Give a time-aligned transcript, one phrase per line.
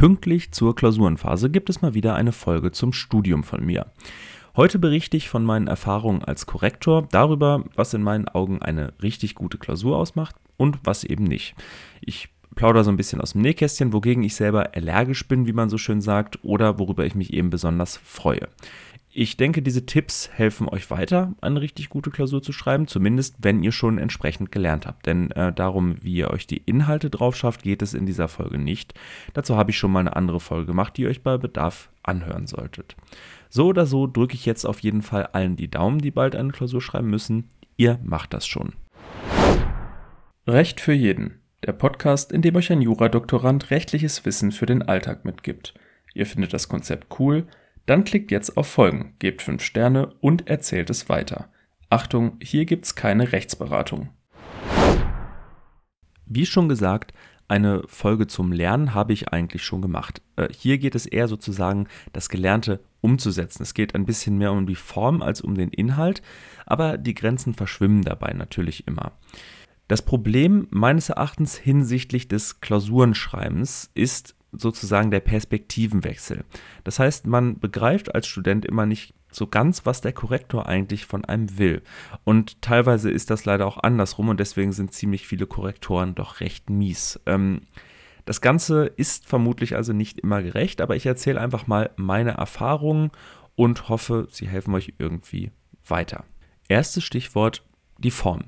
[0.00, 3.92] Pünktlich zur Klausurenphase gibt es mal wieder eine Folge zum Studium von mir.
[4.56, 9.34] Heute berichte ich von meinen Erfahrungen als Korrektor darüber, was in meinen Augen eine richtig
[9.34, 11.54] gute Klausur ausmacht und was eben nicht.
[12.00, 15.68] Ich plaudere so ein bisschen aus dem Nähkästchen, wogegen ich selber allergisch bin, wie man
[15.68, 18.48] so schön sagt, oder worüber ich mich eben besonders freue.
[19.12, 23.60] Ich denke, diese Tipps helfen euch weiter, eine richtig gute Klausur zu schreiben, zumindest wenn
[23.60, 25.04] ihr schon entsprechend gelernt habt.
[25.04, 28.56] Denn äh, darum, wie ihr euch die Inhalte drauf schafft, geht es in dieser Folge
[28.56, 28.94] nicht.
[29.32, 32.46] Dazu habe ich schon mal eine andere Folge gemacht, die ihr euch bei Bedarf anhören
[32.46, 32.94] solltet.
[33.48, 36.52] So oder so drücke ich jetzt auf jeden Fall allen die Daumen, die bald eine
[36.52, 37.50] Klausur schreiben müssen.
[37.76, 38.74] Ihr macht das schon.
[40.46, 41.40] Recht für jeden.
[41.66, 45.74] Der Podcast, in dem euch ein Juradoktorand rechtliches Wissen für den Alltag mitgibt.
[46.14, 47.48] Ihr findet das Konzept cool
[47.90, 51.48] dann klickt jetzt auf Folgen, gebt 5 Sterne und erzählt es weiter.
[51.88, 54.10] Achtung, hier gibt's keine Rechtsberatung.
[56.24, 57.12] Wie schon gesagt,
[57.48, 60.22] eine Folge zum Lernen habe ich eigentlich schon gemacht.
[60.36, 63.64] Äh, hier geht es eher sozusagen, das Gelernte umzusetzen.
[63.64, 66.22] Es geht ein bisschen mehr um die Form als um den Inhalt,
[66.66, 69.18] aber die Grenzen verschwimmen dabei natürlich immer.
[69.88, 76.44] Das Problem meines Erachtens hinsichtlich des Klausurenschreibens ist, sozusagen der Perspektivenwechsel.
[76.84, 81.24] Das heißt, man begreift als Student immer nicht so ganz, was der Korrektor eigentlich von
[81.24, 81.82] einem will.
[82.24, 86.68] Und teilweise ist das leider auch andersrum und deswegen sind ziemlich viele Korrektoren doch recht
[86.68, 87.20] mies.
[87.26, 87.62] Ähm,
[88.24, 93.10] das Ganze ist vermutlich also nicht immer gerecht, aber ich erzähle einfach mal meine Erfahrungen
[93.56, 95.52] und hoffe, sie helfen euch irgendwie
[95.86, 96.24] weiter.
[96.68, 97.64] Erstes Stichwort,
[97.98, 98.44] die Form.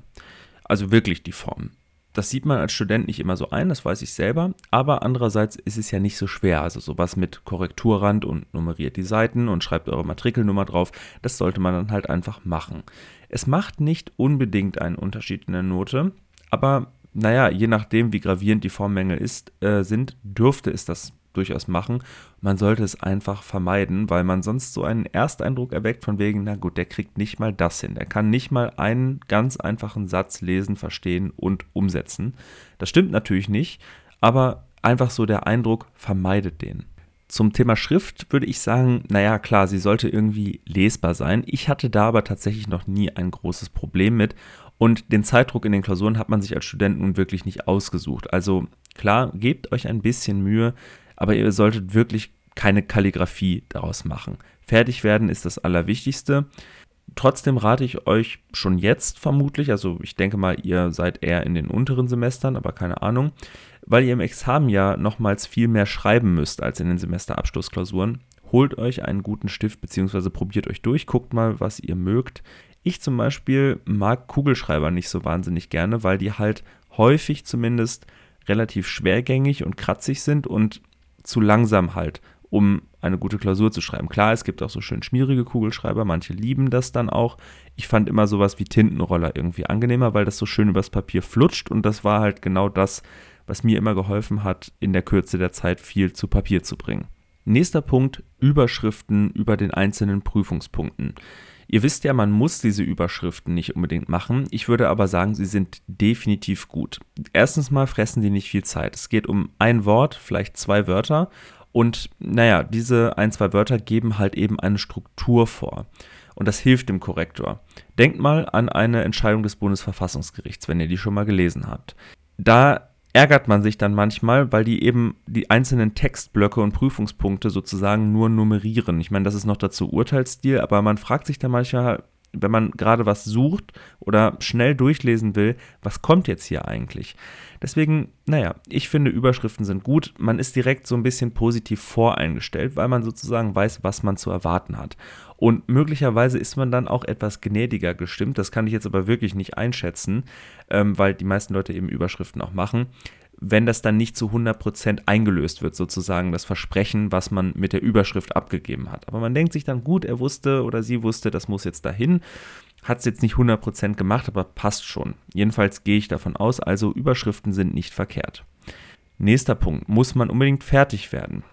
[0.63, 1.71] Also wirklich die Form.
[2.13, 5.55] Das sieht man als Student nicht immer so ein, das weiß ich selber, aber andererseits
[5.55, 6.61] ist es ja nicht so schwer.
[6.61, 10.91] Also sowas mit Korrekturrand und nummeriert die Seiten und schreibt eure Matrikelnummer drauf,
[11.21, 12.83] das sollte man dann halt einfach machen.
[13.29, 16.11] Es macht nicht unbedingt einen Unterschied in der Note,
[16.51, 21.67] aber naja, je nachdem, wie gravierend die Formmängel ist, äh, sind, dürfte es das durchaus
[21.67, 22.03] machen.
[22.41, 26.55] Man sollte es einfach vermeiden, weil man sonst so einen Ersteindruck erweckt von wegen, na
[26.55, 27.95] gut, der kriegt nicht mal das hin.
[27.95, 32.35] Der kann nicht mal einen ganz einfachen Satz lesen, verstehen und umsetzen.
[32.77, 33.81] Das stimmt natürlich nicht,
[34.21, 36.85] aber einfach so der Eindruck vermeidet den.
[37.27, 41.41] Zum Thema Schrift würde ich sagen, naja, klar, sie sollte irgendwie lesbar sein.
[41.47, 44.35] Ich hatte da aber tatsächlich noch nie ein großes Problem mit.
[44.77, 48.31] Und den Zeitdruck in den Klausuren hat man sich als Student nun wirklich nicht ausgesucht.
[48.33, 50.73] Also klar, gebt euch ein bisschen Mühe,
[51.15, 54.37] aber ihr solltet wirklich keine Kalligrafie daraus machen.
[54.61, 56.45] Fertig werden ist das Allerwichtigste.
[57.15, 61.53] Trotzdem rate ich euch schon jetzt vermutlich, also ich denke mal, ihr seid eher in
[61.53, 63.33] den unteren Semestern, aber keine Ahnung,
[63.85, 68.21] weil ihr im Examen ja nochmals viel mehr schreiben müsst als in den Semesterabschlussklausuren.
[68.51, 70.29] Holt euch einen guten Stift bzw.
[70.29, 72.41] probiert euch durch, guckt mal, was ihr mögt.
[72.83, 76.63] Ich zum Beispiel mag Kugelschreiber nicht so wahnsinnig gerne, weil die halt
[76.97, 78.07] häufig zumindest
[78.47, 80.81] relativ schwergängig und kratzig sind und
[81.23, 84.09] zu langsam halt, um eine gute Klausur zu schreiben.
[84.09, 87.37] Klar, es gibt auch so schön schmierige Kugelschreiber, manche lieben das dann auch.
[87.75, 91.71] Ich fand immer sowas wie Tintenroller irgendwie angenehmer, weil das so schön übers Papier flutscht
[91.71, 93.01] und das war halt genau das,
[93.47, 97.07] was mir immer geholfen hat, in der Kürze der Zeit viel zu Papier zu bringen.
[97.45, 101.15] Nächster Punkt, Überschriften über den einzelnen Prüfungspunkten.
[101.67, 104.47] Ihr wisst ja, man muss diese Überschriften nicht unbedingt machen.
[104.51, 106.99] Ich würde aber sagen, sie sind definitiv gut.
[107.33, 108.95] Erstens mal fressen die nicht viel Zeit.
[108.95, 111.29] Es geht um ein Wort, vielleicht zwei Wörter.
[111.71, 115.87] Und naja, diese ein, zwei Wörter geben halt eben eine Struktur vor.
[116.35, 117.61] Und das hilft dem Korrektor.
[117.97, 121.95] Denkt mal an eine Entscheidung des Bundesverfassungsgerichts, wenn ihr die schon mal gelesen habt.
[122.37, 128.11] Da ärgert man sich dann manchmal, weil die eben die einzelnen Textblöcke und Prüfungspunkte sozusagen
[128.11, 128.99] nur nummerieren.
[128.99, 132.03] Ich meine, das ist noch dazu Urteilsstil, aber man fragt sich dann manchmal,
[132.33, 137.15] wenn man gerade was sucht oder schnell durchlesen will, was kommt jetzt hier eigentlich?
[137.61, 140.13] Deswegen, naja, ich finde, Überschriften sind gut.
[140.17, 144.31] Man ist direkt so ein bisschen positiv voreingestellt, weil man sozusagen weiß, was man zu
[144.31, 144.97] erwarten hat.
[145.43, 148.37] Und möglicherweise ist man dann auch etwas gnädiger gestimmt.
[148.37, 150.23] Das kann ich jetzt aber wirklich nicht einschätzen,
[150.69, 152.87] ähm, weil die meisten Leute eben Überschriften auch machen
[153.45, 157.81] wenn das dann nicht zu 100% eingelöst wird, sozusagen das Versprechen, was man mit der
[157.81, 159.05] Überschrift abgegeben hat.
[159.09, 162.21] Aber man denkt sich dann, gut, er wusste oder sie wusste, das muss jetzt dahin.
[162.83, 165.15] Hat es jetzt nicht 100% gemacht, aber passt schon.
[165.33, 168.45] Jedenfalls gehe ich davon aus, also Überschriften sind nicht verkehrt.
[169.17, 171.43] Nächster Punkt, muss man unbedingt fertig werden?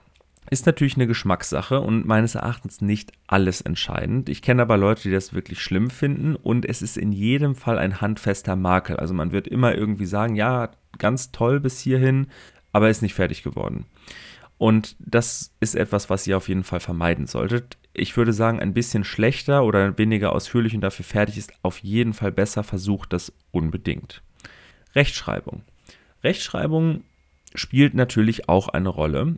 [0.49, 4.29] Ist natürlich eine Geschmackssache und meines Erachtens nicht alles entscheidend.
[4.29, 7.79] Ich kenne aber Leute, die das wirklich schlimm finden und es ist in jedem Fall
[7.79, 8.97] ein handfester Makel.
[8.97, 12.29] Also man wird immer irgendwie sagen, ja, ganz toll bis hierhin,
[12.73, 13.87] aber ist nicht fertig geworden.
[14.59, 17.79] Und das ist etwas, was ihr auf jeden Fall vermeiden solltet.
[17.95, 22.13] Ich würde sagen, ein bisschen schlechter oder weniger ausführlich und dafür fertig ist auf jeden
[22.13, 22.63] Fall besser.
[22.63, 24.23] Versucht das unbedingt.
[24.95, 25.63] Rechtschreibung.
[26.23, 27.05] Rechtschreibung
[27.55, 29.37] spielt natürlich auch eine Rolle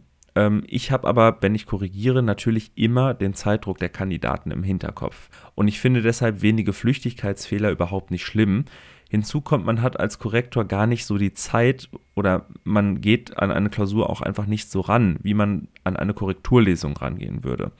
[0.66, 5.28] ich habe aber, wenn ich korrigiere, natürlich immer den Zeitdruck der Kandidaten im Hinterkopf.
[5.54, 8.64] Und ich finde deshalb wenige Flüchtigkeitsfehler überhaupt nicht schlimm.
[9.10, 13.50] Hinzu kommt, man hat als Korrektor gar nicht so die Zeit oder man geht an
[13.50, 17.72] eine Klausur auch einfach nicht so ran, wie man an eine Korrekturlesung rangehen würde.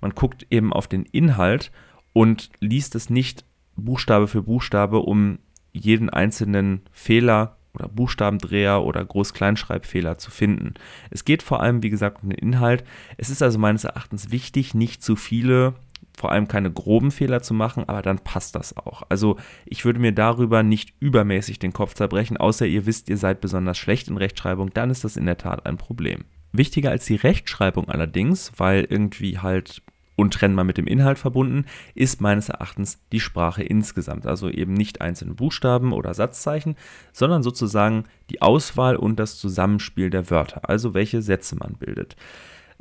[0.00, 1.70] Man guckt eben auf den Inhalt
[2.14, 3.44] und liest es nicht
[3.76, 5.38] Buchstabe für Buchstabe, um
[5.72, 10.74] jeden einzelnen Fehler oder Buchstabendreher oder Groß-Kleinschreibfehler zu finden.
[11.10, 12.84] Es geht vor allem, wie gesagt, um den Inhalt.
[13.16, 15.74] Es ist also meines Erachtens wichtig, nicht zu viele
[16.16, 19.02] vor allem keine groben Fehler zu machen, aber dann passt das auch.
[19.08, 23.40] Also ich würde mir darüber nicht übermäßig den Kopf zerbrechen, außer ihr wisst, ihr seid
[23.40, 26.24] besonders schlecht in Rechtschreibung, dann ist das in der Tat ein Problem.
[26.52, 29.82] Wichtiger als die Rechtschreibung allerdings, weil irgendwie halt
[30.20, 31.64] untrennbar mit dem Inhalt verbunden,
[31.94, 34.26] ist meines Erachtens die Sprache insgesamt.
[34.26, 36.76] Also eben nicht einzelne Buchstaben oder Satzzeichen,
[37.12, 42.16] sondern sozusagen die Auswahl und das Zusammenspiel der Wörter, also welche Sätze man bildet.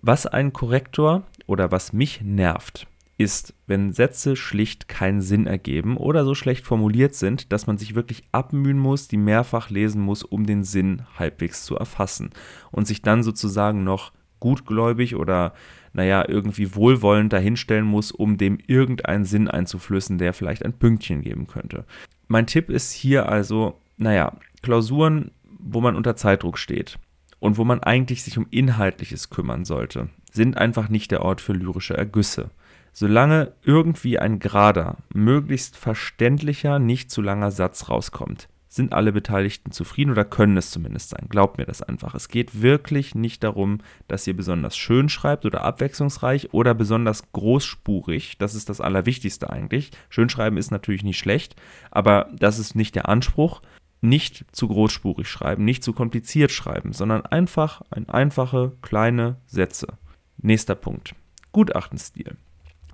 [0.02, 2.88] Was ein Korrektor oder was mich nervt,
[3.18, 7.96] ist, wenn Sätze schlicht keinen Sinn ergeben oder so schlecht formuliert sind, dass man sich
[7.96, 12.30] wirklich abmühen muss, die mehrfach lesen muss, um den Sinn halbwegs zu erfassen
[12.72, 15.54] und sich dann sozusagen noch gutgläubig oder
[15.94, 21.48] naja, irgendwie wohlwollend dahinstellen muss, um dem irgendeinen Sinn einzuflößen, der vielleicht ein Pünktchen geben
[21.48, 21.86] könnte.
[22.28, 27.00] Mein Tipp ist hier also, naja, Klausuren, wo man unter Zeitdruck steht
[27.40, 31.54] und wo man eigentlich sich um Inhaltliches kümmern sollte, sind einfach nicht der Ort für
[31.54, 32.50] lyrische Ergüsse.
[32.92, 40.12] Solange irgendwie ein gerader, möglichst verständlicher, nicht zu langer Satz rauskommt, sind alle Beteiligten zufrieden
[40.12, 41.26] oder können es zumindest sein.
[41.28, 42.14] Glaubt mir das einfach.
[42.14, 48.38] Es geht wirklich nicht darum, dass ihr besonders schön schreibt oder abwechslungsreich oder besonders großspurig.
[48.38, 49.90] Das ist das Allerwichtigste eigentlich.
[50.10, 51.56] Schönschreiben ist natürlich nicht schlecht,
[51.90, 53.62] aber das ist nicht der Anspruch.
[54.02, 59.88] Nicht zu großspurig schreiben, nicht zu kompliziert schreiben, sondern einfach ein einfache, kleine Sätze.
[60.38, 61.16] Nächster Punkt.
[61.52, 62.38] Gutachtenstil.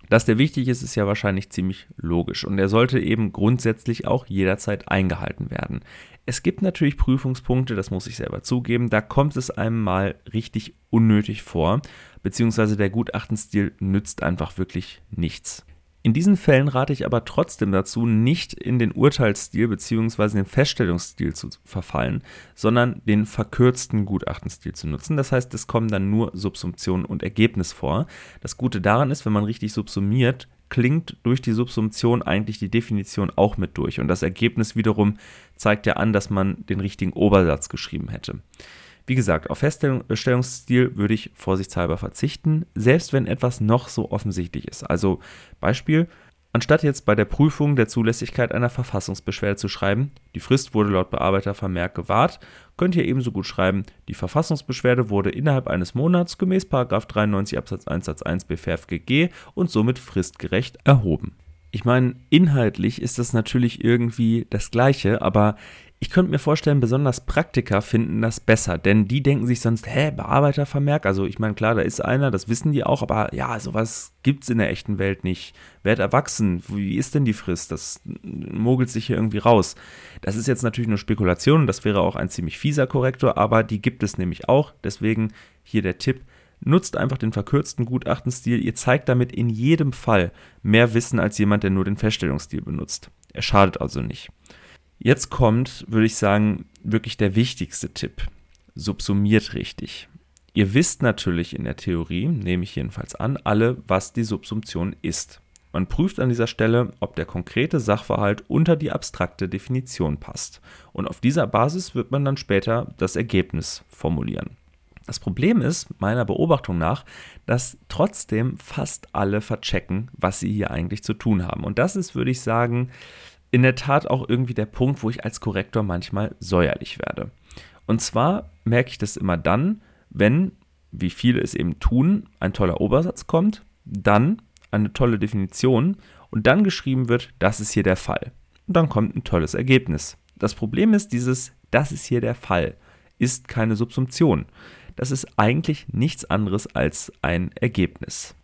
[0.10, 4.26] Dass der wichtig ist, ist ja wahrscheinlich ziemlich logisch und er sollte eben grundsätzlich auch
[4.28, 5.82] jederzeit eingehalten werden.
[6.26, 10.76] Es gibt natürlich Prüfungspunkte, das muss ich selber zugeben, da kommt es einem mal richtig
[10.90, 11.82] unnötig vor,
[12.24, 15.66] beziehungsweise der Gutachtenstil nützt einfach wirklich nichts.
[16.06, 20.36] In diesen Fällen rate ich aber trotzdem dazu, nicht in den Urteilsstil bzw.
[20.36, 22.22] den Feststellungsstil zu verfallen,
[22.54, 25.18] sondern den verkürzten Gutachtenstil zu nutzen.
[25.18, 28.06] Das heißt, es kommen dann nur Subsumption und Ergebnis vor.
[28.42, 33.32] Das Gute daran ist, wenn man richtig subsumiert, klingt durch die Subsumption eigentlich die Definition
[33.36, 34.00] auch mit durch.
[34.00, 35.18] Und das Ergebnis wiederum
[35.56, 38.42] zeigt ja an, dass man den richtigen Obersatz geschrieben hätte.
[39.08, 44.84] Wie gesagt, auf Feststellungsstil würde ich vorsichtshalber verzichten, selbst wenn etwas noch so offensichtlich ist.
[44.84, 45.20] Also
[45.60, 46.08] Beispiel,
[46.54, 51.12] anstatt jetzt bei der Prüfung der Zulässigkeit einer Verfassungsbeschwerde zu schreiben, die Frist wurde laut
[51.12, 52.40] Bearbeitervermerk gewahrt,
[52.78, 58.06] könnt ihr ebenso gut schreiben, die Verfassungsbeschwerde wurde innerhalb eines Monats gemäß 93 Absatz 1
[58.06, 61.36] Satz 1 BFFGG und somit fristgerecht erhoben.
[61.70, 65.58] Ich meine, inhaltlich ist das natürlich irgendwie das Gleiche, aber
[66.06, 70.12] ich könnte mir vorstellen, besonders Praktiker finden das besser, denn die denken sich sonst, hä,
[70.12, 71.08] Bearbeitervermerk?
[71.08, 74.44] Also ich meine, klar, da ist einer, das wissen die auch, aber ja, sowas gibt
[74.44, 75.56] es in der echten Welt nicht.
[75.82, 77.72] Werd erwachsen, wie ist denn die Frist?
[77.72, 79.74] Das mogelt sich hier irgendwie raus.
[80.22, 83.82] Das ist jetzt natürlich nur Spekulation, das wäre auch ein ziemlich fieser Korrektor, aber die
[83.82, 84.76] gibt es nämlich auch.
[84.84, 86.22] Deswegen hier der Tipp,
[86.62, 88.64] Nutzt einfach den verkürzten Gutachtenstil.
[88.64, 90.32] Ihr zeigt damit in jedem Fall
[90.64, 93.12] mehr Wissen als jemand, der nur den Feststellungsstil benutzt.
[93.34, 94.30] Er schadet also nicht.
[95.00, 98.28] Jetzt kommt, würde ich sagen, wirklich der wichtigste Tipp.
[98.76, 100.08] Subsumiert richtig.
[100.54, 105.42] Ihr wisst natürlich in der Theorie, nehme ich jedenfalls an, alle, was die Subsumption ist.
[105.74, 110.62] Man prüft an dieser Stelle, ob der konkrete Sachverhalt unter die abstrakte Definition passt.
[110.94, 114.52] Und auf dieser Basis wird man dann später das Ergebnis formulieren.
[115.06, 117.04] Das Problem ist, meiner Beobachtung nach,
[117.46, 121.66] dass trotzdem fast alle verchecken, was sie hier eigentlich zu tun haben.
[121.66, 122.90] Und das ist, würde ich sagen,
[123.56, 127.32] in der Tat auch irgendwie der Punkt, wo ich als Korrektor manchmal säuerlich werde.
[127.88, 130.52] Und zwar merke ich das immer dann, wenn,
[130.92, 135.96] wie viele es eben tun, ein toller Obersatz kommt, dann eine tolle Definition
[136.32, 138.34] und dann geschrieben wird, das ist hier der Fall.
[138.68, 140.18] Und dann kommt ein tolles Ergebnis.
[140.36, 142.76] Das Problem ist, dieses, das ist hier der Fall,
[143.20, 144.48] ist keine Subsumption.
[144.98, 148.36] Das ist eigentlich nichts anderes als ein Ergebnis.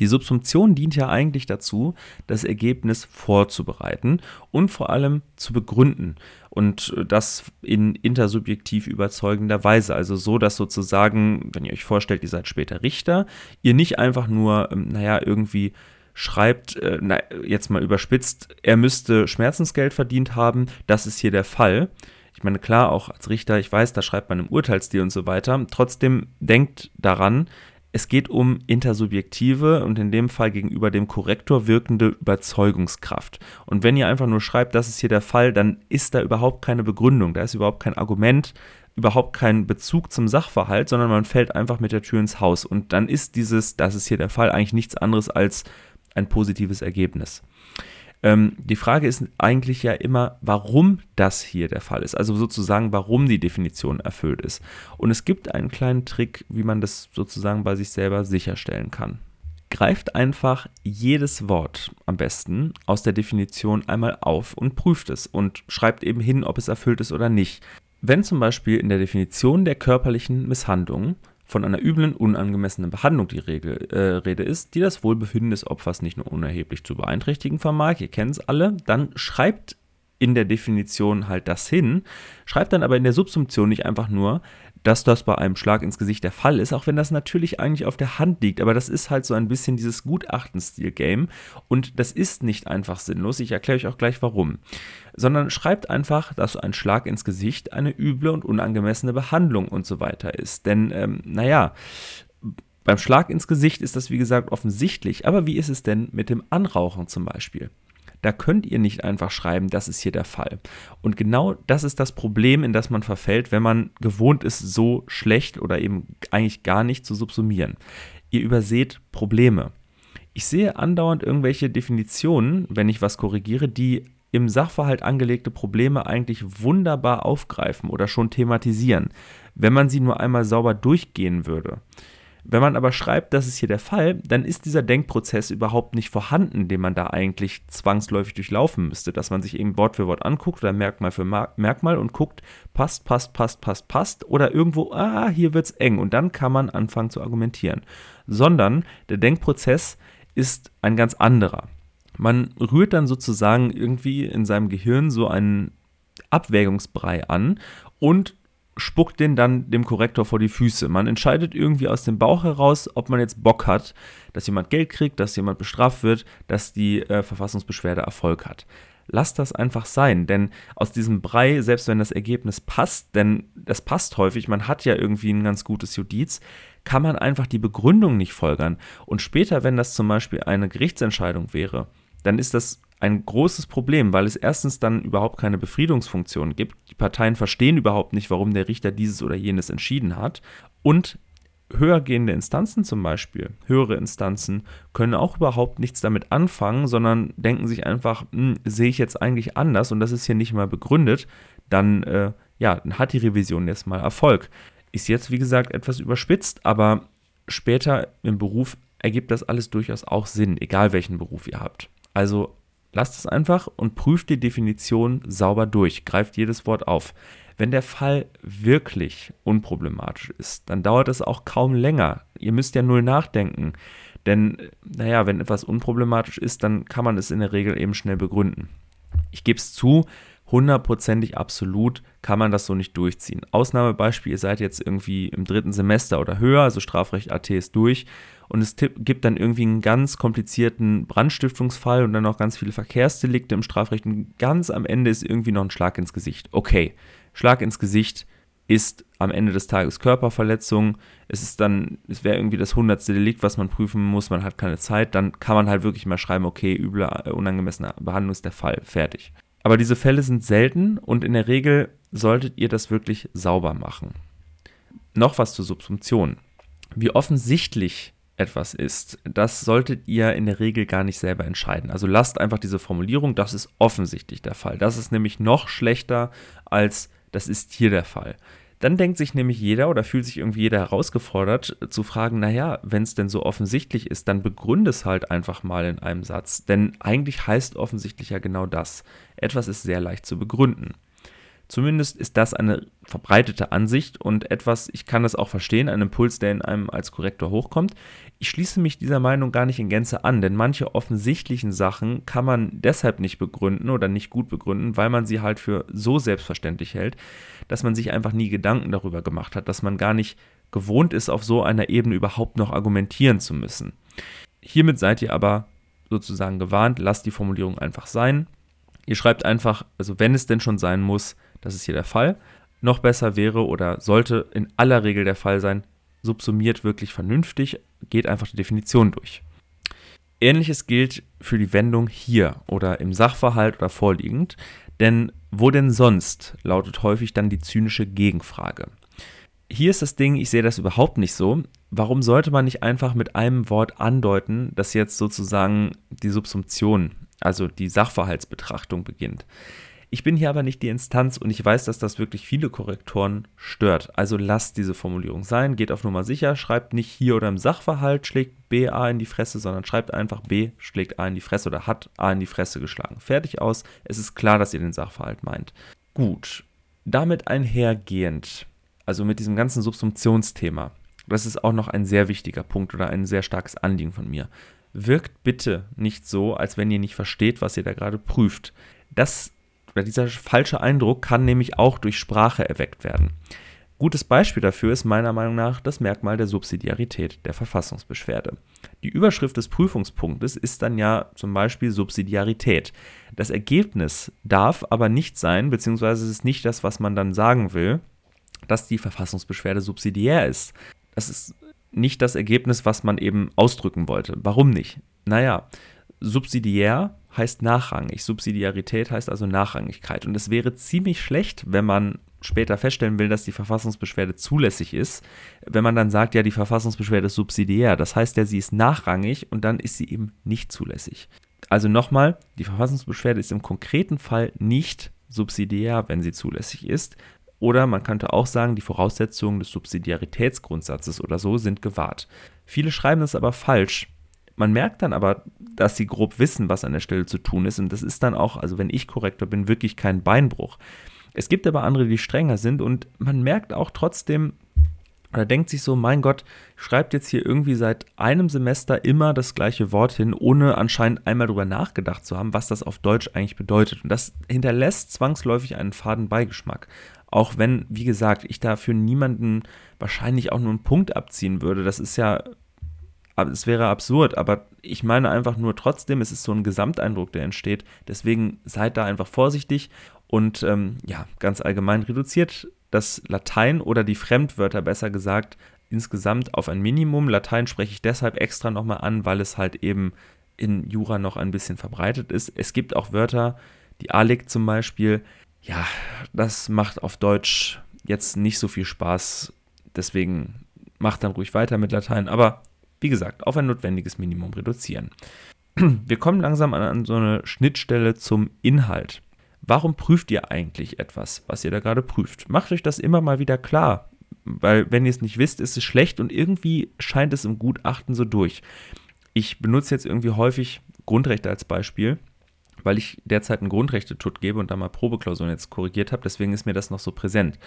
[0.00, 1.94] Die Subsumption dient ja eigentlich dazu,
[2.26, 6.16] das Ergebnis vorzubereiten und vor allem zu begründen.
[6.48, 9.94] Und das in intersubjektiv überzeugender Weise.
[9.94, 13.26] Also so, dass sozusagen, wenn ihr euch vorstellt, ihr seid später Richter,
[13.62, 15.72] ihr nicht einfach nur, ähm, naja, irgendwie
[16.12, 21.44] schreibt, äh, na, jetzt mal überspitzt, er müsste Schmerzensgeld verdient haben, das ist hier der
[21.44, 21.88] Fall.
[22.34, 25.26] Ich meine, klar, auch als Richter, ich weiß, da schreibt man im Urteilsstil und so
[25.26, 25.66] weiter.
[25.70, 27.48] Trotzdem denkt daran,
[27.92, 33.40] es geht um intersubjektive und in dem Fall gegenüber dem Korrektor wirkende Überzeugungskraft.
[33.66, 36.64] Und wenn ihr einfach nur schreibt, das ist hier der Fall, dann ist da überhaupt
[36.64, 38.54] keine Begründung, da ist überhaupt kein Argument,
[38.96, 42.64] überhaupt kein Bezug zum Sachverhalt, sondern man fällt einfach mit der Tür ins Haus.
[42.64, 45.64] Und dann ist dieses, das ist hier der Fall, eigentlich nichts anderes als
[46.14, 47.42] ein positives Ergebnis.
[48.22, 52.14] Ähm, die Frage ist eigentlich ja immer, warum das hier der Fall ist.
[52.14, 54.62] Also sozusagen, warum die Definition erfüllt ist.
[54.98, 59.20] Und es gibt einen kleinen Trick, wie man das sozusagen bei sich selber sicherstellen kann.
[59.70, 65.62] Greift einfach jedes Wort am besten aus der Definition einmal auf und prüft es und
[65.68, 67.64] schreibt eben hin, ob es erfüllt ist oder nicht.
[68.02, 71.16] Wenn zum Beispiel in der Definition der körperlichen Misshandlung
[71.50, 76.00] von einer üblen, unangemessenen Behandlung die Regel, äh, Rede ist, die das Wohlbefinden des Opfers
[76.00, 79.76] nicht nur unerheblich zu beeinträchtigen vermag, ihr kennt es alle, dann schreibt
[80.20, 82.02] in der Definition halt das hin,
[82.44, 84.42] schreibt dann aber in der Subsumption nicht einfach nur,
[84.82, 87.86] dass das bei einem Schlag ins Gesicht der Fall ist, auch wenn das natürlich eigentlich
[87.86, 88.60] auf der Hand liegt.
[88.60, 91.28] Aber das ist halt so ein bisschen dieses Gutachtenstil-Game
[91.68, 93.40] und das ist nicht einfach sinnlos.
[93.40, 94.58] Ich erkläre euch auch gleich warum.
[95.14, 100.00] Sondern schreibt einfach, dass ein Schlag ins Gesicht eine üble und unangemessene Behandlung und so
[100.00, 100.66] weiter ist.
[100.66, 101.74] Denn, ähm, naja,
[102.84, 105.26] beim Schlag ins Gesicht ist das wie gesagt offensichtlich.
[105.26, 107.70] Aber wie ist es denn mit dem Anrauchen zum Beispiel?
[108.22, 110.60] Da könnt ihr nicht einfach schreiben, das ist hier der Fall.
[111.00, 115.04] Und genau das ist das Problem, in das man verfällt, wenn man gewohnt ist, so
[115.06, 117.76] schlecht oder eben eigentlich gar nicht zu subsumieren.
[118.30, 119.72] Ihr überseht Probleme.
[120.32, 126.62] Ich sehe andauernd irgendwelche Definitionen, wenn ich was korrigiere, die im Sachverhalt angelegte Probleme eigentlich
[126.62, 129.08] wunderbar aufgreifen oder schon thematisieren,
[129.54, 131.80] wenn man sie nur einmal sauber durchgehen würde.
[132.44, 136.10] Wenn man aber schreibt, das ist hier der Fall, dann ist dieser Denkprozess überhaupt nicht
[136.10, 140.24] vorhanden, den man da eigentlich zwangsläufig durchlaufen müsste, dass man sich eben Wort für Wort
[140.24, 142.42] anguckt oder Merkmal für Merkmal und guckt,
[142.72, 146.70] passt, passt, passt, passt, passt oder irgendwo, ah, hier wird's eng und dann kann man
[146.70, 147.82] anfangen zu argumentieren.
[148.26, 149.98] Sondern der Denkprozess
[150.34, 151.68] ist ein ganz anderer.
[152.16, 155.72] Man rührt dann sozusagen irgendwie in seinem Gehirn so einen
[156.30, 157.60] Abwägungsbrei an
[157.98, 158.36] und
[158.80, 160.88] spuckt den dann dem Korrektor vor die Füße.
[160.88, 163.94] Man entscheidet irgendwie aus dem Bauch heraus, ob man jetzt Bock hat,
[164.32, 168.66] dass jemand Geld kriegt, dass jemand bestraft wird, dass die äh, Verfassungsbeschwerde Erfolg hat.
[169.12, 173.80] Lasst das einfach sein, denn aus diesem Brei, selbst wenn das Ergebnis passt, denn das
[173.80, 176.40] passt häufig, man hat ja irgendwie ein ganz gutes Judiz,
[176.84, 178.78] kann man einfach die Begründung nicht folgern.
[179.06, 181.88] Und später, wenn das zum Beispiel eine Gerichtsentscheidung wäre,
[182.22, 186.76] dann ist das ein großes Problem, weil es erstens dann überhaupt keine Befriedungsfunktion gibt.
[186.90, 190.42] Die Parteien verstehen überhaupt nicht, warum der Richter dieses oder jenes entschieden hat.
[190.82, 191.18] Und
[191.72, 197.86] höhergehende Instanzen zum Beispiel, höhere Instanzen, können auch überhaupt nichts damit anfangen, sondern denken sich
[197.86, 201.26] einfach, hm, sehe ich jetzt eigentlich anders und das ist hier nicht mal begründet,
[201.68, 204.50] dann, äh, ja, dann hat die Revision jetzt mal Erfolg.
[204.92, 207.08] Ist jetzt, wie gesagt, etwas überspitzt, aber
[207.48, 211.88] später im Beruf ergibt das alles durchaus auch Sinn, egal welchen Beruf ihr habt.
[212.12, 212.56] Also
[212.92, 217.14] lasst es einfach und prüft die Definition sauber durch, greift jedes Wort auf.
[217.56, 222.22] Wenn der Fall wirklich unproblematisch ist, dann dauert es auch kaum länger.
[222.38, 223.74] Ihr müsst ja null nachdenken.
[224.26, 228.16] Denn, naja, wenn etwas unproblematisch ist, dann kann man es in der Regel eben schnell
[228.16, 228.68] begründen.
[229.30, 230.06] Ich gebe es zu,
[230.50, 233.42] hundertprozentig absolut kann man das so nicht durchziehen.
[233.50, 238.06] Ausnahmebeispiel, ihr seid jetzt irgendwie im dritten Semester oder höher, also Strafrecht AT ist durch
[238.48, 243.54] und es gibt dann irgendwie einen ganz komplizierten Brandstiftungsfall und dann noch ganz viele Verkehrsdelikte
[243.54, 246.48] im Strafrecht und ganz am Ende ist irgendwie noch ein Schlag ins Gesicht.
[246.50, 246.94] Okay,
[247.32, 248.26] Schlag ins Gesicht
[248.66, 250.96] ist am Ende des Tages Körperverletzung.
[251.26, 254.58] Es ist dann, es wäre irgendwie das hundertste Delikt, was man prüfen muss, man hat
[254.58, 258.44] keine Zeit, dann kann man halt wirklich mal schreiben, okay, üble, äh, unangemessene Behandlung ist
[258.44, 259.32] der Fall, fertig.
[259.62, 264.14] Aber diese Fälle sind selten und in der Regel solltet ihr das wirklich sauber machen.
[265.14, 266.38] Noch was zur Subsumption.
[266.94, 271.90] Wie offensichtlich etwas ist, das solltet ihr in der Regel gar nicht selber entscheiden.
[271.90, 274.78] Also lasst einfach diese Formulierung, das ist offensichtlich der Fall.
[274.78, 276.30] Das ist nämlich noch schlechter
[276.64, 278.36] als das ist hier der Fall.
[278.80, 283.02] Dann denkt sich nämlich jeder oder fühlt sich irgendwie jeder herausgefordert zu fragen, naja, wenn
[283.02, 286.64] es denn so offensichtlich ist, dann begründe es halt einfach mal in einem Satz.
[286.64, 289.04] Denn eigentlich heißt offensichtlich ja genau das.
[289.36, 290.94] Etwas ist sehr leicht zu begründen.
[291.70, 296.40] Zumindest ist das eine verbreitete Ansicht und etwas, ich kann das auch verstehen, ein Impuls,
[296.40, 297.94] der in einem als Korrektor hochkommt.
[298.40, 302.44] Ich schließe mich dieser Meinung gar nicht in Gänze an, denn manche offensichtlichen Sachen kann
[302.44, 306.94] man deshalb nicht begründen oder nicht gut begründen, weil man sie halt für so selbstverständlich
[306.94, 307.16] hält,
[307.68, 310.36] dass man sich einfach nie Gedanken darüber gemacht hat, dass man gar nicht
[310.72, 313.92] gewohnt ist, auf so einer Ebene überhaupt noch argumentieren zu müssen.
[314.60, 315.68] Hiermit seid ihr aber
[316.08, 318.48] sozusagen gewarnt, lasst die Formulierung einfach sein.
[319.06, 322.36] Ihr schreibt einfach, also wenn es denn schon sein muss, das ist hier der Fall.
[322.80, 325.84] Noch besser wäre oder sollte in aller Regel der Fall sein,
[326.22, 329.42] subsumiert wirklich vernünftig, geht einfach die Definition durch.
[330.40, 334.56] Ähnliches gilt für die Wendung hier oder im Sachverhalt oder vorliegend,
[334.98, 338.86] denn wo denn sonst lautet häufig dann die zynische Gegenfrage.
[339.70, 341.62] Hier ist das Ding, ich sehe das überhaupt nicht so.
[341.90, 347.68] Warum sollte man nicht einfach mit einem Wort andeuten, dass jetzt sozusagen die Subsumption, also
[347.68, 349.44] die Sachverhaltsbetrachtung beginnt?
[350.12, 353.46] Ich bin hier aber nicht die Instanz und ich weiß, dass das wirklich viele Korrektoren
[353.54, 354.18] stört.
[354.18, 358.26] Also lasst diese Formulierung sein, geht auf Nummer sicher, schreibt nicht hier oder im Sachverhalt
[358.26, 361.68] schlägt B A in die Fresse, sondern schreibt einfach B schlägt A in die Fresse
[361.68, 363.20] oder hat A in die Fresse geschlagen.
[363.20, 363.84] Fertig aus.
[364.02, 365.72] Es ist klar, dass ihr den Sachverhalt meint.
[366.12, 366.64] Gut.
[367.04, 368.66] Damit einhergehend,
[369.06, 370.90] also mit diesem ganzen Subsumptionsthema,
[371.28, 374.48] das ist auch noch ein sehr wichtiger Punkt oder ein sehr starkes Anliegen von mir.
[374.92, 378.72] Wirkt bitte nicht so, als wenn ihr nicht versteht, was ihr da gerade prüft.
[379.14, 379.52] Das
[379.94, 383.32] oder dieser falsche Eindruck kann nämlich auch durch Sprache erweckt werden.
[384.00, 388.56] Gutes Beispiel dafür ist meiner Meinung nach das Merkmal der Subsidiarität der Verfassungsbeschwerde.
[389.02, 392.94] Die Überschrift des Prüfungspunktes ist dann ja zum Beispiel Subsidiarität.
[393.36, 397.74] Das Ergebnis darf aber nicht sein, beziehungsweise es ist nicht das, was man dann sagen
[397.74, 398.00] will,
[398.68, 400.72] dass die Verfassungsbeschwerde subsidiär ist.
[401.14, 401.54] Das ist
[401.90, 404.32] nicht das Ergebnis, was man eben ausdrücken wollte.
[404.38, 405.00] Warum nicht?
[405.26, 405.68] Naja,
[406.20, 408.24] subsidiär heißt nachrangig.
[408.24, 410.26] Subsidiarität heißt also Nachrangigkeit.
[410.26, 415.24] Und es wäre ziemlich schlecht, wenn man später feststellen will, dass die Verfassungsbeschwerde zulässig ist,
[415.66, 417.96] wenn man dann sagt, ja, die Verfassungsbeschwerde ist subsidiär.
[417.96, 421.28] Das heißt ja, sie ist nachrangig und dann ist sie eben nicht zulässig.
[421.68, 427.16] Also nochmal, die Verfassungsbeschwerde ist im konkreten Fall nicht subsidiär, wenn sie zulässig ist.
[427.58, 432.26] Oder man könnte auch sagen, die Voraussetzungen des Subsidiaritätsgrundsatzes oder so sind gewahrt.
[432.64, 434.08] Viele schreiben das aber falsch
[434.60, 435.42] man merkt dann aber,
[435.74, 437.80] dass sie grob wissen, was an der Stelle zu tun ist.
[437.80, 440.78] Und das ist dann auch, also wenn ich Korrektor bin, wirklich kein Beinbruch.
[441.32, 444.52] Es gibt aber andere, die strenger sind und man merkt auch trotzdem,
[445.32, 446.44] oder denkt sich so, mein Gott,
[446.76, 451.46] schreibt jetzt hier irgendwie seit einem Semester immer das gleiche Wort hin, ohne anscheinend einmal
[451.46, 454.02] drüber nachgedacht zu haben, was das auf Deutsch eigentlich bedeutet.
[454.02, 456.88] Und das hinterlässt zwangsläufig einen faden Beigeschmack.
[457.28, 459.62] Auch wenn, wie gesagt, ich dafür niemanden
[460.00, 461.84] wahrscheinlich auch nur einen Punkt abziehen würde.
[461.84, 462.42] Das ist ja
[463.48, 467.42] es wäre absurd, aber ich meine einfach nur trotzdem, es ist so ein Gesamteindruck, der
[467.42, 467.84] entsteht.
[468.08, 469.90] Deswegen seid da einfach vorsichtig
[470.26, 475.56] und ähm, ja, ganz allgemein reduziert das Latein oder die Fremdwörter besser gesagt
[475.90, 477.28] insgesamt auf ein Minimum.
[477.28, 480.12] Latein spreche ich deshalb extra nochmal an, weil es halt eben
[480.56, 482.52] in Jura noch ein bisschen verbreitet ist.
[482.54, 483.56] Es gibt auch Wörter,
[484.00, 485.22] die Alik zum Beispiel,
[485.62, 485.84] ja,
[486.32, 489.52] das macht auf Deutsch jetzt nicht so viel Spaß.
[489.96, 490.66] Deswegen
[490.98, 492.28] macht dann ruhig weiter mit Latein.
[492.28, 492.62] Aber
[493.00, 495.10] wie gesagt, auf ein notwendiges Minimum reduzieren.
[495.76, 499.22] Wir kommen langsam an, so eine Schnittstelle zum Inhalt.
[499.62, 502.48] Warum prüft ihr eigentlich etwas, was ihr da gerade prüft?
[502.48, 504.10] Macht euch das immer mal wieder klar,
[504.44, 508.14] weil wenn ihr es nicht wisst, ist es schlecht und irgendwie scheint es im Gutachten
[508.14, 508.62] so durch.
[509.32, 512.18] Ich benutze jetzt irgendwie häufig Grundrechte als Beispiel,
[512.82, 516.66] weil ich derzeit einen Grundrechte-Tut gebe und da mal Probeklausuren jetzt korrigiert habe, deswegen ist
[516.66, 517.58] mir das noch so präsent.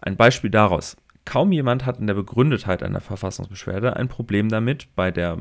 [0.00, 0.96] Ein Beispiel daraus.
[1.26, 5.36] Kaum jemand hat in der Begründetheit einer Verfassungsbeschwerde ein Problem damit, bei der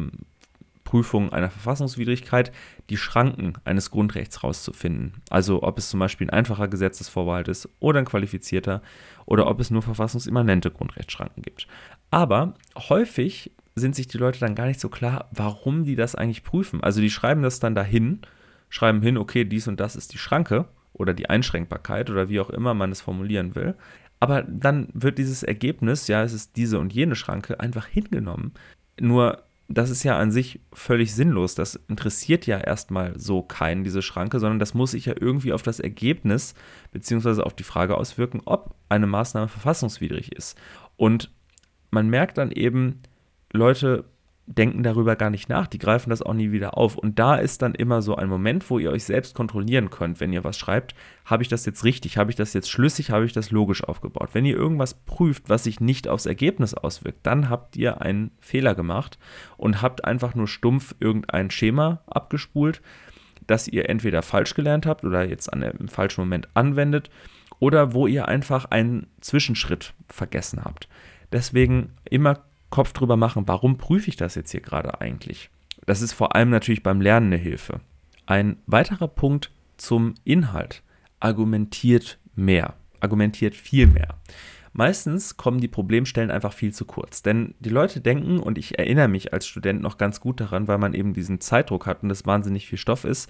[0.84, 2.52] Prüfung einer Verfassungswidrigkeit
[2.90, 5.22] die Schranken eines Grundrechts rauszufinden.
[5.30, 8.82] Also ob es zum Beispiel ein einfacher Gesetzesvorbehalt ist oder ein qualifizierter
[9.26, 11.68] oder ob es nur verfassungsimmanente Grundrechtsschranken gibt.
[12.12, 16.44] Aber häufig sind sich die Leute dann gar nicht so klar, warum die das eigentlich
[16.44, 16.82] prüfen.
[16.82, 18.22] Also die schreiben das dann dahin,
[18.70, 22.50] schreiben hin, okay, dies und das ist die Schranke oder die Einschränkbarkeit oder wie auch
[22.50, 23.76] immer man es formulieren will.
[24.20, 28.54] Aber dann wird dieses Ergebnis, ja, es ist diese und jene Schranke, einfach hingenommen.
[29.00, 31.56] Nur, das ist ja an sich völlig sinnlos.
[31.56, 35.64] Das interessiert ja erstmal so keinen, diese Schranke, sondern das muss sich ja irgendwie auf
[35.64, 36.54] das Ergebnis
[36.92, 37.42] bzw.
[37.42, 40.58] auf die Frage auswirken, ob eine Maßnahme verfassungswidrig ist.
[40.98, 41.32] Und
[41.92, 43.02] man merkt dann eben,
[43.52, 44.06] Leute
[44.48, 46.98] denken darüber gar nicht nach, die greifen das auch nie wieder auf.
[46.98, 50.34] Und da ist dann immer so ein Moment, wo ihr euch selbst kontrollieren könnt, wenn
[50.34, 50.94] ihr was schreibt,
[51.26, 54.30] habe ich das jetzt richtig, habe ich das jetzt schlüssig, habe ich das logisch aufgebaut.
[54.34, 58.76] Wenn ihr irgendwas prüft, was sich nicht aufs Ergebnis auswirkt, dann habt ihr einen Fehler
[58.76, 59.18] gemacht
[59.58, 62.82] und habt einfach nur stumpf irgendein Schema abgespult,
[63.48, 67.10] das ihr entweder falsch gelernt habt oder jetzt an dem falschen Moment anwendet
[67.60, 70.88] oder wo ihr einfach einen Zwischenschritt vergessen habt.
[71.32, 75.50] Deswegen immer Kopf drüber machen, warum prüfe ich das jetzt hier gerade eigentlich?
[75.86, 77.82] Das ist vor allem natürlich beim Lernen eine Hilfe.
[78.26, 80.82] Ein weiterer Punkt zum Inhalt.
[81.20, 82.76] Argumentiert mehr.
[83.00, 84.16] Argumentiert viel mehr.
[84.74, 87.22] Meistens kommen die Problemstellen einfach viel zu kurz.
[87.22, 90.80] Denn die Leute denken, und ich erinnere mich als Student noch ganz gut daran, weil
[90.80, 93.30] man eben diesen Zeitdruck hat und das wahnsinnig viel Stoff ist,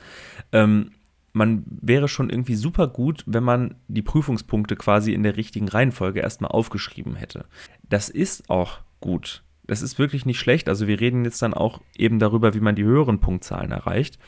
[0.52, 0.91] ähm,
[1.34, 6.21] man wäre schon irgendwie super gut, wenn man die Prüfungspunkte quasi in der richtigen Reihenfolge
[6.21, 7.45] erstmal aufgeschrieben hätte.
[7.89, 9.43] Das ist auch gut.
[9.67, 10.69] Das ist wirklich nicht schlecht.
[10.69, 14.19] Also wir reden jetzt dann auch eben darüber, wie man die höheren Punktzahlen erreicht.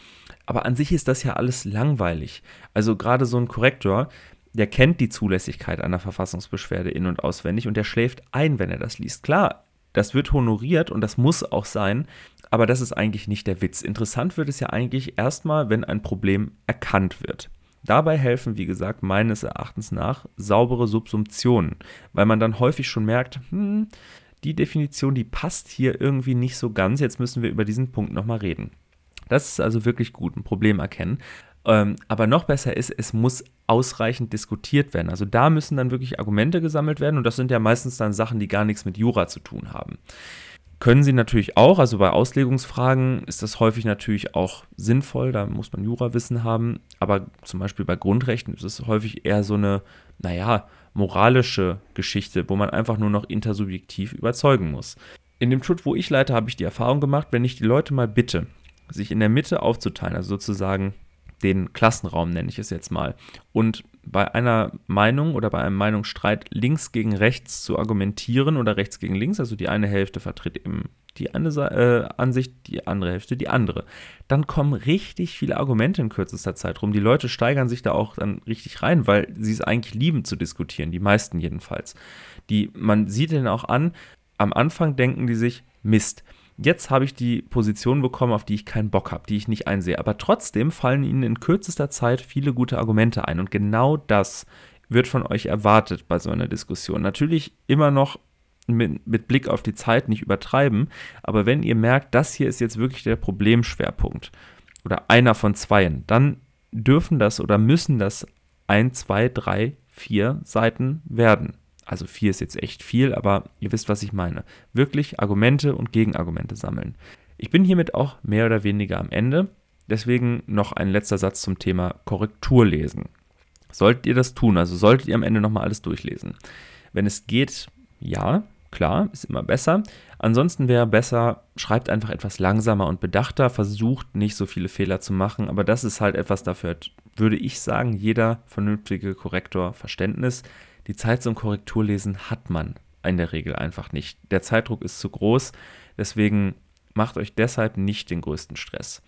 [0.45, 2.41] Aber an sich ist das ja alles langweilig.
[2.73, 4.09] Also gerade so ein Korrektor,
[4.53, 8.79] der kennt die Zulässigkeit einer Verfassungsbeschwerde in und auswendig und der schläft ein, wenn er
[8.79, 9.21] das liest.
[9.21, 12.07] Klar, das wird honoriert und das muss auch sein,
[12.49, 13.81] aber das ist eigentlich nicht der Witz.
[13.81, 17.49] Interessant wird es ja eigentlich erstmal, wenn ein Problem erkannt wird.
[17.83, 21.77] Dabei helfen, wie gesagt, meines Erachtens nach saubere Subsumptionen,
[22.13, 23.87] weil man dann häufig schon merkt, hm,
[24.43, 26.99] die Definition, die passt hier irgendwie nicht so ganz.
[26.99, 28.71] Jetzt müssen wir über diesen Punkt nochmal reden.
[29.29, 31.19] Das ist also wirklich gut, ein Problem erkennen.
[31.65, 35.09] Ähm, aber noch besser ist, es muss ausreichend diskutiert werden.
[35.09, 38.39] Also da müssen dann wirklich Argumente gesammelt werden und das sind ja meistens dann Sachen,
[38.39, 39.97] die gar nichts mit Jura zu tun haben.
[40.79, 45.73] Können sie natürlich auch, also bei Auslegungsfragen ist das häufig natürlich auch sinnvoll, da muss
[45.73, 49.81] man Jurawissen haben, aber zum Beispiel bei Grundrechten ist es häufig eher so eine,
[50.19, 54.95] naja, moralische Geschichte, wo man einfach nur noch intersubjektiv überzeugen muss.
[55.39, 57.93] In dem Schritt, wo ich leite, habe ich die Erfahrung gemacht, wenn ich die Leute
[57.93, 58.47] mal bitte,
[58.89, 60.93] sich in der Mitte aufzuteilen, also sozusagen
[61.43, 63.15] den Klassenraum nenne ich es jetzt mal,
[63.53, 68.99] und bei einer Meinung oder bei einem Meinungsstreit links gegen rechts zu argumentieren oder rechts
[68.99, 70.85] gegen links, also die eine Hälfte vertritt eben
[71.17, 73.85] die eine äh, Ansicht, die andere Hälfte die andere.
[74.27, 76.93] Dann kommen richtig viele Argumente in kürzester Zeit rum.
[76.93, 80.35] Die Leute steigern sich da auch dann richtig rein, weil sie es eigentlich lieben zu
[80.35, 81.95] diskutieren, die meisten jedenfalls.
[82.49, 83.93] Die, man sieht ihnen auch an,
[84.37, 86.23] am Anfang denken die sich, Mist,
[86.57, 89.67] Jetzt habe ich die Position bekommen, auf die ich keinen Bock habe, die ich nicht
[89.67, 89.99] einsehe.
[89.99, 93.39] Aber trotzdem fallen Ihnen in kürzester Zeit viele gute Argumente ein.
[93.39, 94.47] Und genau das
[94.89, 97.01] wird von euch erwartet bei so einer Diskussion.
[97.01, 98.19] Natürlich immer noch
[98.67, 100.89] mit, mit, Blick auf die Zeit nicht übertreiben,
[101.23, 104.31] aber wenn ihr merkt, das hier ist jetzt wirklich der Problemschwerpunkt
[104.83, 106.41] oder einer von zweien, dann
[106.71, 108.27] dürfen das oder müssen das
[108.67, 111.55] ein, zwei, drei, vier Seiten werden.
[111.87, 114.43] Also vier ist jetzt echt viel, aber ihr wisst, was ich meine.
[114.73, 116.95] Wirklich Argumente und Gegenargumente sammeln.
[117.37, 119.47] Ich bin hiermit auch mehr oder weniger am Ende.
[119.89, 123.05] Deswegen noch ein letzter Satz zum Thema Korrektur lesen.
[123.71, 126.35] Solltet ihr das tun, also solltet ihr am Ende nochmal alles durchlesen.
[126.91, 127.67] Wenn es geht,
[128.01, 129.83] ja, klar, ist immer besser.
[130.19, 135.13] Ansonsten wäre besser, schreibt einfach etwas langsamer und bedachter, versucht nicht so viele Fehler zu
[135.13, 136.75] machen, aber das ist halt etwas dafür,
[137.15, 140.43] würde ich sagen, jeder vernünftige Korrektor Verständnis.
[140.87, 144.19] Die Zeit zum Korrekturlesen hat man in der Regel einfach nicht.
[144.31, 145.51] Der Zeitdruck ist zu groß,
[145.97, 146.55] deswegen
[146.93, 149.01] macht euch deshalb nicht den größten Stress.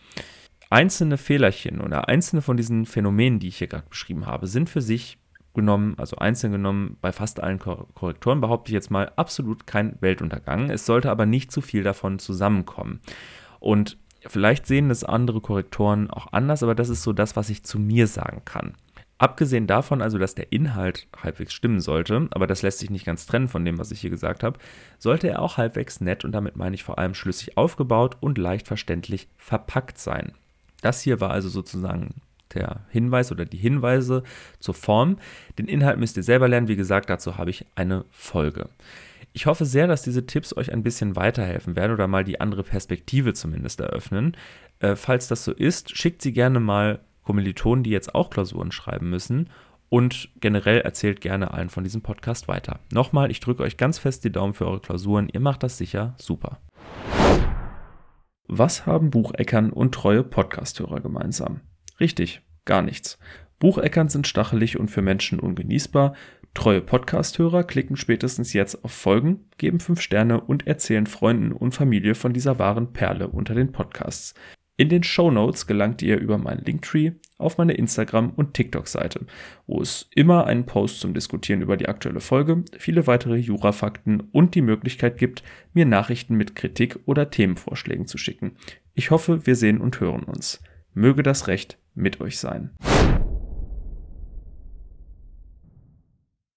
[0.69, 4.81] Einzelne Fehlerchen oder einzelne von diesen Phänomenen, die ich hier gerade beschrieben habe, sind für
[4.81, 5.17] sich
[5.55, 10.69] genommen, also einzeln genommen, bei fast allen Korrektoren behaupte ich jetzt mal absolut kein Weltuntergang.
[10.69, 13.01] Es sollte aber nicht zu viel davon zusammenkommen.
[13.59, 17.63] Und vielleicht sehen es andere Korrektoren auch anders, aber das ist so das, was ich
[17.63, 18.75] zu mir sagen kann.
[19.19, 23.25] Abgesehen davon also, dass der Inhalt halbwegs stimmen sollte, aber das lässt sich nicht ganz
[23.25, 24.57] trennen von dem, was ich hier gesagt habe,
[24.97, 28.65] sollte er auch halbwegs nett und damit meine ich vor allem schlüssig aufgebaut und leicht
[28.65, 30.31] verständlich verpackt sein.
[30.81, 32.21] Das hier war also sozusagen
[32.53, 34.23] der Hinweis oder die Hinweise
[34.59, 35.17] zur Form.
[35.57, 36.69] Den Inhalt müsst ihr selber lernen.
[36.69, 38.69] Wie gesagt, dazu habe ich eine Folge.
[39.33, 42.63] Ich hoffe sehr, dass diese Tipps euch ein bisschen weiterhelfen werden oder mal die andere
[42.63, 44.35] Perspektive zumindest eröffnen.
[44.79, 49.11] Äh, falls das so ist, schickt sie gerne mal Kommilitonen, die jetzt auch Klausuren schreiben
[49.11, 49.51] müssen.
[49.87, 52.79] Und generell erzählt gerne allen von diesem Podcast weiter.
[52.91, 55.29] Nochmal, ich drücke euch ganz fest die Daumen für eure Klausuren.
[55.31, 56.59] Ihr macht das sicher super.
[58.47, 61.61] Was haben Bucheckern und treue Podcasthörer gemeinsam?
[61.99, 63.19] Richtig, gar nichts.
[63.59, 66.15] Bucheckern sind stachelig und für Menschen ungenießbar.
[66.55, 72.15] Treue Podcasthörer klicken spätestens jetzt auf Folgen, geben 5 Sterne und erzählen Freunden und Familie
[72.15, 74.33] von dieser wahren Perle unter den Podcasts.
[74.79, 79.25] In den Show Notes gelangt ihr über meinen Linktree auf meine Instagram- und TikTok-Seite,
[79.67, 84.55] wo es immer einen Post zum Diskutieren über die aktuelle Folge, viele weitere Jura-Fakten und
[84.55, 88.55] die Möglichkeit gibt, mir Nachrichten mit Kritik oder Themenvorschlägen zu schicken.
[88.93, 90.63] Ich hoffe, wir sehen und hören uns.
[90.93, 92.71] Möge das Recht mit euch sein.